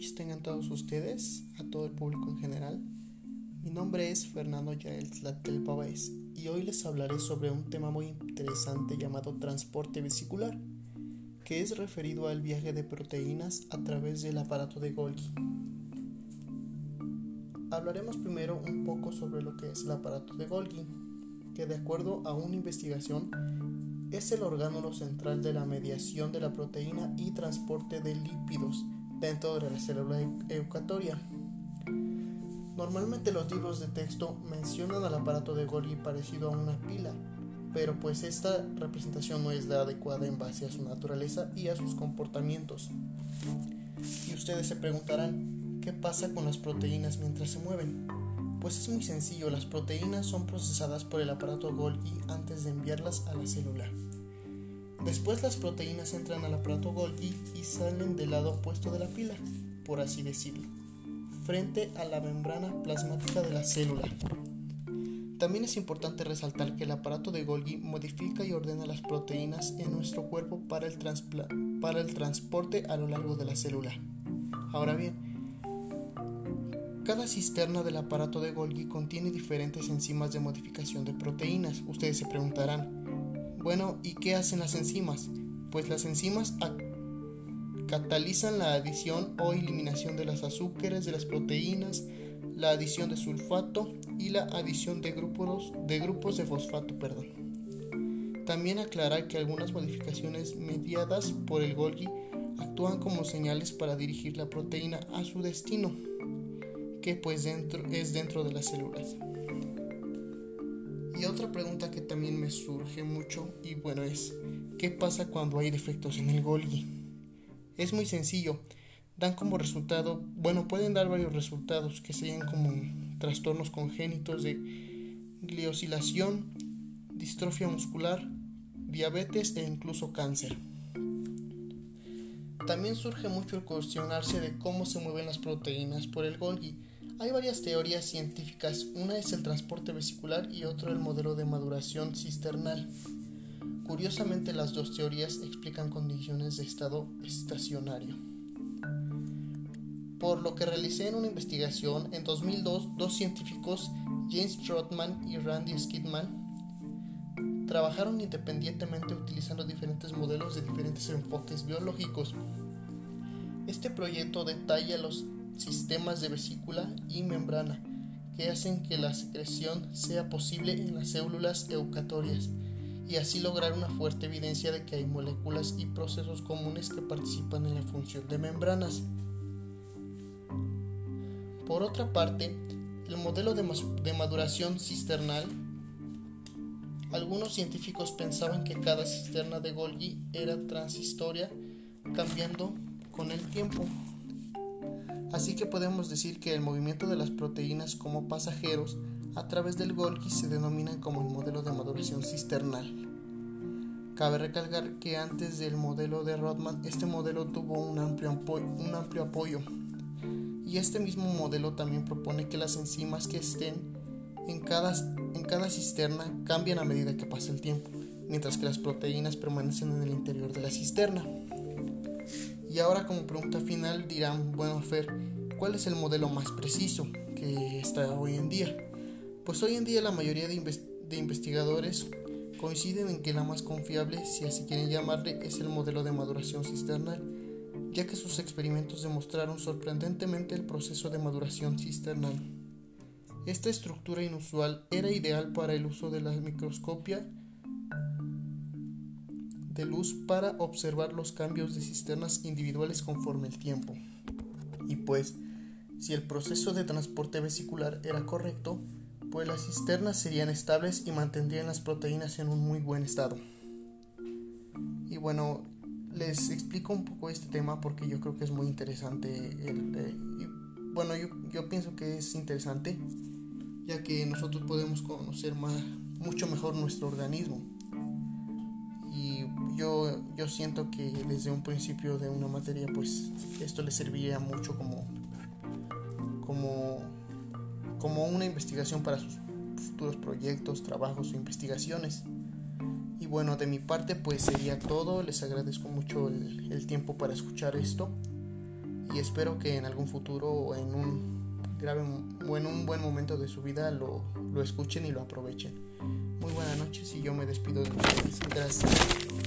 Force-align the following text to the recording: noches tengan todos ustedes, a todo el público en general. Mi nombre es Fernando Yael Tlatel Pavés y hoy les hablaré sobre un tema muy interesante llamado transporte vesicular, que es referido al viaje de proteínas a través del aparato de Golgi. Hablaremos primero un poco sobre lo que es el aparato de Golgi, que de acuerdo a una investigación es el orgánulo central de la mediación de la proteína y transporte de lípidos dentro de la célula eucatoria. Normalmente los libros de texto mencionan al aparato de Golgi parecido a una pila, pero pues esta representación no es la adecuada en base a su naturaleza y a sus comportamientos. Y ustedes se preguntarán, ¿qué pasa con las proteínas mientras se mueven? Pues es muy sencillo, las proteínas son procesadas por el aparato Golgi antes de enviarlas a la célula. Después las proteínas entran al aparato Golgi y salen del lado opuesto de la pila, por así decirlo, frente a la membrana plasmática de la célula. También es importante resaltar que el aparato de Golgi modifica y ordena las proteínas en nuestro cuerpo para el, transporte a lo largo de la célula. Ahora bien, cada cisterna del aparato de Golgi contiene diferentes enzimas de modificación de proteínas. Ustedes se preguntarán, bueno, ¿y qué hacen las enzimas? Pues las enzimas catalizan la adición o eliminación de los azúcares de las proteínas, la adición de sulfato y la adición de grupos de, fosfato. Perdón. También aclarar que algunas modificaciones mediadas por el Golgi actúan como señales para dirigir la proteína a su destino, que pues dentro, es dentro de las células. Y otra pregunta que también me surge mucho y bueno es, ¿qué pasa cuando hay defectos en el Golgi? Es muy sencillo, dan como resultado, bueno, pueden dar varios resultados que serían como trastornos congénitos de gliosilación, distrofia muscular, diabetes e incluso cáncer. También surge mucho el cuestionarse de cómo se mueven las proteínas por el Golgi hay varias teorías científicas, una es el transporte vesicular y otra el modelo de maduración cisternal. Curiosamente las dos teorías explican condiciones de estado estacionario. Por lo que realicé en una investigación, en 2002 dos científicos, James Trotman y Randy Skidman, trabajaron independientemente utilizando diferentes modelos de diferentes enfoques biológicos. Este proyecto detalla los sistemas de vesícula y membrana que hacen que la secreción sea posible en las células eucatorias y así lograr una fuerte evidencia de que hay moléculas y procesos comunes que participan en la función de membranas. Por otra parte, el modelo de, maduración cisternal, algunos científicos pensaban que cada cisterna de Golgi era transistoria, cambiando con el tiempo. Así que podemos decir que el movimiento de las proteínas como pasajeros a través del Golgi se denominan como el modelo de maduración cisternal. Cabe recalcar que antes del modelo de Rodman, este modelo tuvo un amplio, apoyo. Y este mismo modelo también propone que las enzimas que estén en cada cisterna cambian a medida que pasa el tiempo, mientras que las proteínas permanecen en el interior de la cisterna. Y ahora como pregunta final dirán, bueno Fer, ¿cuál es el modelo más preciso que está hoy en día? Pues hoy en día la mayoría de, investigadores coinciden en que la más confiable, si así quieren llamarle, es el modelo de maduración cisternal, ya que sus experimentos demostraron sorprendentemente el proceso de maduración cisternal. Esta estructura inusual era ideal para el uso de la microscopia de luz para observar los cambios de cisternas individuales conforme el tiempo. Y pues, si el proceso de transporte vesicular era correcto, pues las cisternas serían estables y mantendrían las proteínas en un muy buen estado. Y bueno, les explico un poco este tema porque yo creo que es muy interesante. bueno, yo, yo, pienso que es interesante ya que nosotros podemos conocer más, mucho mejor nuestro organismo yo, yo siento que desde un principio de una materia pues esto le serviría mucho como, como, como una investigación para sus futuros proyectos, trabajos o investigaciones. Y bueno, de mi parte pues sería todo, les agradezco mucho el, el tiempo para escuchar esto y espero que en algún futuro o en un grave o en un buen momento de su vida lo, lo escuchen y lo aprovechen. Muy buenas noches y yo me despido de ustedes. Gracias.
noches 0.00 0.14
tengan 0.14 0.40
todos 0.40 0.70
ustedes, 0.70 1.44
a 1.58 1.64
todo 1.64 1.84
el 1.84 1.92
público 1.92 2.30
en 2.30 2.38
general. 2.38 2.80
Mi 3.62 3.68
nombre 3.68 4.10
es 4.10 4.26
Fernando 4.28 4.72
Yael 4.72 5.10
Tlatel 5.10 5.62
Pavés 5.62 6.10
y 6.34 6.48
hoy 6.48 6.62
les 6.62 6.86
hablaré 6.86 7.18
sobre 7.18 7.50
un 7.50 7.68
tema 7.68 7.90
muy 7.90 8.06
interesante 8.06 8.96
llamado 8.96 9.36
transporte 9.36 10.00
vesicular, 10.00 10.58
que 11.44 11.60
es 11.60 11.76
referido 11.76 12.28
al 12.28 12.40
viaje 12.40 12.72
de 12.72 12.82
proteínas 12.82 13.66
a 13.68 13.84
través 13.84 14.22
del 14.22 14.38
aparato 14.38 14.80
de 14.80 14.92
Golgi. 14.92 15.34
Hablaremos 17.70 18.16
primero 18.16 18.62
un 18.66 18.86
poco 18.86 19.12
sobre 19.12 19.42
lo 19.42 19.54
que 19.58 19.70
es 19.70 19.84
el 19.84 19.90
aparato 19.90 20.32
de 20.32 20.46
Golgi, 20.46 20.86
que 21.54 21.66
de 21.66 21.74
acuerdo 21.74 22.22
a 22.24 22.32
una 22.32 22.54
investigación 22.54 24.08
es 24.12 24.32
el 24.32 24.44
orgánulo 24.44 24.94
central 24.94 25.42
de 25.42 25.52
la 25.52 25.66
mediación 25.66 26.32
de 26.32 26.40
la 26.40 26.54
proteína 26.54 27.14
y 27.18 27.32
transporte 27.32 28.00
de 28.00 28.14
lípidos 28.14 28.86
dentro 29.20 29.58
de 29.58 29.70
la 29.70 29.78
célula 29.78 30.18
eucatoria. 30.48 31.18
Normalmente 32.76 33.30
los 33.30 33.52
libros 33.52 33.78
de 33.78 33.88
texto 33.88 34.34
mencionan 34.48 35.04
al 35.04 35.14
aparato 35.14 35.54
de 35.54 35.66
Golgi 35.66 35.96
parecido 35.96 36.48
a 36.48 36.56
una 36.56 36.78
pila, 36.78 37.12
pero 37.74 37.94
pues 38.00 38.22
esta 38.22 38.64
representación 38.76 39.44
no 39.44 39.50
es 39.50 39.66
la 39.66 39.82
adecuada 39.82 40.26
en 40.26 40.38
base 40.38 40.64
a 40.64 40.72
su 40.72 40.82
naturaleza 40.82 41.50
y 41.54 41.68
a 41.68 41.76
sus 41.76 41.94
comportamientos. 41.94 42.90
Y 44.26 44.34
ustedes 44.34 44.66
se 44.66 44.76
preguntarán, 44.76 45.80
¿qué 45.82 45.92
pasa 45.92 46.32
con 46.32 46.46
las 46.46 46.56
proteínas 46.56 47.18
mientras 47.18 47.50
se 47.50 47.58
mueven? 47.58 48.08
Pues 48.60 48.78
es 48.78 48.88
muy 48.88 49.02
sencillo, 49.02 49.50
las 49.50 49.66
proteínas 49.66 50.26
son 50.26 50.46
procesadas 50.46 51.04
por 51.04 51.20
el 51.20 51.28
aparato 51.28 51.74
Golgi 51.74 52.14
antes 52.28 52.64
de 52.64 52.70
enviarlas 52.70 53.26
a 53.26 53.34
la 53.34 53.46
célula. 53.46 53.90
Después 55.04 55.42
las 55.42 55.56
proteínas 55.56 56.12
entran 56.12 56.44
al 56.44 56.54
aparato 56.54 56.92
Golgi 56.92 57.34
y 57.54 57.64
salen 57.64 58.16
del 58.16 58.30
lado 58.30 58.52
opuesto 58.52 58.90
de 58.90 58.98
la 58.98 59.08
pila, 59.08 59.34
por 59.84 60.00
así 60.00 60.22
decirlo, 60.22 60.68
frente 61.44 61.90
a 61.96 62.04
la 62.04 62.20
membrana 62.20 62.82
plasmática 62.82 63.40
de 63.40 63.50
la 63.50 63.64
célula. 63.64 64.08
También 65.38 65.64
es 65.64 65.78
importante 65.78 66.22
resaltar 66.22 66.76
que 66.76 66.84
el 66.84 66.90
aparato 66.90 67.30
de 67.30 67.44
Golgi 67.44 67.78
modifica 67.78 68.44
y 68.44 68.52
ordena 68.52 68.84
las 68.84 69.00
proteínas 69.00 69.74
en 69.78 69.90
nuestro 69.90 70.24
cuerpo 70.24 70.60
para 70.68 70.86
el, 70.86 70.98
transporte 70.98 72.84
a 72.86 72.98
lo 72.98 73.08
largo 73.08 73.36
de 73.36 73.46
la 73.46 73.56
célula. 73.56 73.90
Ahora 74.74 74.94
bien, 74.94 75.14
cada 77.06 77.26
cisterna 77.26 77.82
del 77.82 77.96
aparato 77.96 78.42
de 78.42 78.52
Golgi 78.52 78.84
contiene 78.84 79.30
diferentes 79.30 79.88
enzimas 79.88 80.30
de 80.30 80.40
modificación 80.40 81.06
de 81.06 81.14
proteínas. 81.14 81.82
Ustedes 81.88 82.18
se 82.18 82.26
preguntarán, 82.26 82.99
bueno, 83.62 83.98
¿y 84.02 84.14
qué 84.14 84.34
hacen 84.34 84.60
las 84.60 84.74
enzimas? 84.74 85.28
Pues 85.70 85.88
las 85.88 86.04
enzimas 86.04 86.54
catalizan 87.86 88.58
la 88.58 88.74
adición 88.74 89.34
o 89.40 89.52
eliminación 89.52 90.16
de 90.16 90.24
los 90.24 90.42
azúcares 90.42 91.04
de 91.04 91.12
las 91.12 91.26
proteínas, 91.26 92.04
la 92.54 92.70
adición 92.70 93.10
de 93.10 93.16
sulfato 93.16 93.92
y 94.18 94.30
la 94.30 94.44
adición 94.44 95.00
de 95.00 95.12
grupos 95.12 95.72
de, 95.86 96.46
fosfato. 96.46 96.98
Perdón. 96.98 98.44
También 98.46 98.78
aclarar 98.78 99.28
que 99.28 99.38
algunas 99.38 99.72
modificaciones 99.72 100.56
mediadas 100.56 101.32
por 101.46 101.62
el 101.62 101.74
Golgi 101.74 102.08
actúan 102.58 102.98
como 102.98 103.24
señales 103.24 103.72
para 103.72 103.96
dirigir 103.96 104.36
la 104.36 104.48
proteína 104.48 105.00
a 105.12 105.24
su 105.24 105.42
destino, 105.42 105.96
que 107.02 107.14
pues 107.14 107.44
dentro, 107.44 107.84
es 107.90 108.12
dentro 108.12 108.44
de 108.44 108.52
las 108.52 108.66
células. 108.66 109.16
Y 111.20 111.26
otra 111.26 111.52
pregunta 111.52 111.90
que 111.90 112.00
también 112.00 112.40
me 112.40 112.50
surge 112.50 113.02
mucho 113.02 113.52
y 113.62 113.74
bueno 113.74 114.02
es, 114.02 114.32
¿qué 114.78 114.90
pasa 114.90 115.26
cuando 115.26 115.58
hay 115.58 115.70
defectos 115.70 116.16
en 116.16 116.30
el 116.30 116.42
Golgi? 116.42 116.86
Es 117.76 117.92
muy 117.92 118.06
sencillo, 118.06 118.62
dan 119.18 119.34
como 119.34 119.58
resultado, 119.58 120.24
bueno, 120.36 120.66
pueden 120.66 120.94
dar 120.94 121.10
varios 121.10 121.34
resultados 121.34 122.00
que 122.00 122.14
serían 122.14 122.40
como 122.48 122.72
trastornos 123.18 123.68
congénitos 123.68 124.42
de 124.42 124.54
gliosilación, 125.42 126.54
distrofia 127.12 127.68
muscular, 127.68 128.26
diabetes 128.74 129.54
e 129.56 129.66
incluso 129.66 130.14
cáncer. 130.14 130.56
También 132.66 132.96
surge 132.96 133.28
mucho 133.28 133.56
el 133.56 133.64
cuestionarse 133.64 134.40
de 134.40 134.56
cómo 134.56 134.86
se 134.86 135.00
mueven 135.00 135.26
las 135.26 135.36
proteínas 135.36 136.06
por 136.06 136.24
el 136.24 136.38
Golgi 136.38 136.78
hay 137.20 137.32
varias 137.32 137.60
teorías 137.60 138.06
científicas, 138.06 138.86
una 138.94 139.18
es 139.18 139.34
el 139.34 139.42
transporte 139.42 139.92
vesicular 139.92 140.50
y 140.50 140.64
otra 140.64 140.90
el 140.90 140.98
modelo 140.98 141.34
de 141.34 141.44
maduración 141.44 142.16
cisternal. 142.16 142.88
Curiosamente 143.86 144.54
las 144.54 144.72
dos 144.72 144.96
teorías 144.96 145.38
explican 145.44 145.90
condiciones 145.90 146.56
de 146.56 146.62
estado 146.62 147.08
estacionario. 147.22 148.16
Por 150.18 150.40
lo 150.40 150.54
que 150.54 150.64
realicé 150.64 151.08
en 151.08 151.14
una 151.14 151.26
investigación, 151.26 152.08
en 152.14 152.24
2002 152.24 152.96
dos 152.96 153.14
científicos, 153.14 153.90
James 154.30 154.58
Trotman 154.62 155.28
y 155.28 155.36
Randy 155.36 155.78
Skidman, 155.78 157.66
trabajaron 157.66 158.18
independientemente 158.18 159.12
utilizando 159.12 159.64
diferentes 159.64 160.16
modelos 160.16 160.54
de 160.54 160.62
diferentes 160.62 161.10
enfoques 161.10 161.66
biológicos. 161.66 162.34
Este 163.66 163.90
proyecto 163.90 164.44
detalla 164.44 164.96
los 164.96 165.26
sistemas 165.60 166.20
de 166.20 166.28
vesícula 166.28 166.94
y 167.08 167.22
membrana 167.22 167.82
que 168.36 168.48
hacen 168.48 168.82
que 168.82 168.96
la 168.96 169.12
secreción 169.12 169.94
sea 169.94 170.28
posible 170.30 170.72
en 170.72 170.94
las 170.94 171.10
células 171.10 171.68
eucatorias 171.68 172.48
y 173.06 173.16
así 173.16 173.40
lograr 173.40 173.72
una 173.72 173.88
fuerte 173.88 174.26
evidencia 174.26 174.70
de 174.70 174.84
que 174.84 174.96
hay 174.96 175.04
moléculas 175.04 175.74
y 175.76 175.86
procesos 175.86 176.42
comunes 176.42 176.90
que 176.90 177.02
participan 177.02 177.66
en 177.66 177.74
la 177.74 177.82
función 177.82 178.26
de 178.28 178.38
membranas. 178.38 179.02
Por 181.66 181.82
otra 181.82 182.12
parte, 182.12 182.56
el 183.08 183.16
modelo 183.16 183.54
de, 183.54 184.12
maduración 184.12 184.78
cisternal, 184.78 185.44
algunos 187.12 187.52
científicos 187.52 188.12
pensaban 188.12 188.62
que 188.62 188.78
cada 188.78 189.04
cisterna 189.04 189.58
de 189.58 189.72
Golgi 189.72 190.16
era 190.32 190.56
transistoria, 190.68 191.50
cambiando 192.14 192.72
con 193.10 193.32
el 193.32 193.40
tiempo. 193.50 193.84
Así 195.32 195.54
que 195.54 195.66
podemos 195.66 196.10
decir 196.10 196.40
que 196.40 196.54
el 196.54 196.60
movimiento 196.60 197.06
de 197.06 197.16
las 197.16 197.30
proteínas 197.30 197.94
como 197.94 198.26
pasajeros 198.26 198.98
a 199.36 199.46
través 199.46 199.76
del 199.76 199.92
Golgi 199.92 200.28
se 200.28 200.48
denominan 200.48 201.00
como 201.00 201.20
el 201.20 201.32
modelo 201.32 201.62
de 201.62 201.72
maduración 201.72 202.22
cisternal. 202.22 203.06
Cabe 204.16 204.38
recalcar 204.38 204.98
que 204.98 205.16
antes 205.16 205.58
del 205.58 205.76
modelo 205.76 206.24
de 206.24 206.36
Rodman, 206.36 206.82
este 206.84 207.06
modelo 207.06 207.46
tuvo 207.46 207.78
un 207.78 207.98
amplio, 207.98 209.22
apoyo. 209.22 209.60
Y 210.66 210.78
este 210.78 211.00
mismo 211.00 211.32
modelo 211.32 211.74
también 211.74 212.04
propone 212.04 212.48
que 212.48 212.58
las 212.58 212.76
enzimas 212.76 213.28
que 213.28 213.38
estén 213.38 213.76
en 214.48 214.60
cada 214.60 215.70
cisterna 215.70 216.24
cambian 216.44 216.80
a 216.80 216.84
medida 216.84 217.16
que 217.16 217.24
pasa 217.24 217.52
el 217.52 217.60
tiempo, 217.60 217.88
mientras 218.28 218.58
que 218.58 218.66
las 218.66 218.78
proteínas 218.78 219.36
permanecen 219.36 219.92
en 219.92 220.02
el 220.02 220.10
interior 220.10 220.52
de 220.52 220.60
la 220.60 220.70
cisterna. 220.70 221.24
Y 222.70 222.78
ahora 222.78 223.04
como 223.04 223.26
pregunta 223.26 223.58
final 223.58 224.06
dirán, 224.06 224.52
bueno 224.52 224.80
Fer, 224.80 225.08
¿cuál 225.58 225.74
es 225.74 225.88
el 225.88 225.96
modelo 225.96 226.28
más 226.28 226.52
preciso 226.52 227.04
que 227.34 227.80
está 227.80 228.08
hoy 228.12 228.36
en 228.36 228.48
día? 228.48 228.76
Pues 229.44 229.60
hoy 229.64 229.74
en 229.74 229.84
día 229.84 230.00
la 230.00 230.12
mayoría 230.12 230.46
de, 230.46 231.16
investigadores 231.16 232.06
coinciden 232.60 233.08
en 233.08 233.22
que 233.22 233.34
la 233.34 233.42
más 233.42 233.62
confiable, 233.62 234.24
si 234.24 234.44
así 234.44 234.66
quieren 234.66 234.88
llamarle, 234.88 235.40
es 235.42 235.58
el 235.58 235.68
modelo 235.68 236.04
de 236.04 236.12
maduración 236.12 236.62
cisternal, 236.62 237.20
ya 237.92 238.06
que 238.06 238.14
sus 238.14 238.38
experimentos 238.38 239.02
demostraron 239.02 239.58
sorprendentemente 239.58 240.54
el 240.54 240.64
proceso 240.64 241.10
de 241.10 241.18
maduración 241.18 241.76
cisternal. 241.76 242.40
Esta 243.46 243.68
estructura 243.68 244.22
inusual 244.22 244.86
era 244.92 245.10
ideal 245.10 245.52
para 245.52 245.74
el 245.74 245.86
uso 245.86 246.08
de 246.10 246.20
la 246.20 246.30
microscopia 246.30 247.26
de 249.70 249.84
luz 249.84 250.14
para 250.26 250.50
observar 250.58 251.12
los 251.12 251.32
cambios 251.32 251.74
de 251.74 251.80
cisternas 251.80 252.44
individuales 252.44 253.02
conforme 253.02 253.48
el 253.48 253.58
tiempo. 253.58 253.94
Y 254.86 254.96
pues, 254.96 255.34
si 255.98 256.12
el 256.12 256.22
proceso 256.22 256.72
de 256.72 256.84
transporte 256.84 257.40
vesicular 257.40 258.00
era 258.04 258.26
correcto, 258.26 258.80
pues 259.30 259.46
las 259.46 259.64
cisternas 259.64 260.18
serían 260.18 260.48
estables 260.48 261.06
y 261.06 261.12
mantendrían 261.12 261.66
las 261.66 261.80
proteínas 261.80 262.38
en 262.40 262.48
un 262.48 262.60
muy 262.60 262.80
buen 262.80 263.04
estado. 263.04 263.36
Y 265.08 265.16
bueno, 265.18 265.62
les 266.12 266.50
explico 266.50 266.92
un 266.92 267.04
poco 267.04 267.30
este 267.30 267.46
tema 267.46 267.80
porque 267.80 268.08
yo 268.08 268.18
creo 268.20 268.36
que 268.36 268.44
es 268.44 268.50
muy 268.50 268.66
interesante. 268.66 269.56
bueno, 270.92 271.16
yo, 271.16 271.28
yo, 271.52 271.68
pienso 271.68 271.94
que 271.94 272.18
es 272.18 272.34
interesante 272.34 272.98
ya 273.86 274.02
que 274.02 274.26
nosotros 274.26 274.64
podemos 274.66 275.02
conocer 275.02 275.54
más, 275.54 275.80
mucho 276.18 276.46
mejor 276.48 276.74
nuestro 276.74 277.08
organismo 277.08 277.69
yo, 279.80 280.20
yo 280.36 280.46
siento 280.46 280.90
que 280.90 281.10
desde 281.26 281.50
un 281.50 281.62
principio 281.62 282.18
de 282.18 282.28
una 282.28 282.48
materia 282.48 282.86
pues 282.94 283.32
esto 283.62 283.80
le 283.80 283.90
serviría 283.90 284.38
mucho 284.38 284.76
como, 284.76 285.06
como, 286.44 286.98
como 287.98 288.26
una 288.26 288.44
investigación 288.44 289.02
para 289.02 289.18
sus 289.18 289.38
futuros 289.76 290.16
proyectos, 290.16 290.82
trabajos 290.82 291.32
o 291.32 291.36
investigaciones. 291.36 292.24
Y 293.20 293.26
bueno, 293.26 293.56
de 293.56 293.66
mi 293.66 293.78
parte 293.78 294.16
pues 294.16 294.42
sería 294.42 294.78
todo, 294.78 295.22
les 295.22 295.42
agradezco 295.42 295.88
mucho 295.88 296.28
el, 296.28 296.70
el 296.70 296.86
tiempo 296.86 297.16
para 297.16 297.32
escuchar 297.32 297.74
esto 297.74 298.10
y 299.14 299.18
espero 299.18 299.58
que 299.58 299.78
en 299.78 299.86
algún 299.86 300.08
futuro 300.08 300.50
o 300.50 300.74
en 300.74 300.94
un 300.94 301.78
grave 301.78 302.02
o 302.46 302.56
en 302.58 302.66
un 302.66 302.84
buen 302.84 303.00
momento 303.00 303.38
de 303.38 303.48
su 303.48 303.62
vida 303.62 303.90
lo, 303.90 304.24
lo 304.52 304.62
escuchen 304.62 305.06
y 305.06 305.10
lo 305.10 305.22
aprovechen. 305.22 305.72
Muy 306.40 306.52
buenas 306.52 306.76
noches 306.76 307.14
y 307.14 307.22
yo 307.22 307.32
me 307.32 307.46
despido 307.46 307.82
de 307.82 307.90
ustedes. 307.90 308.40
Gracias. 308.40 309.39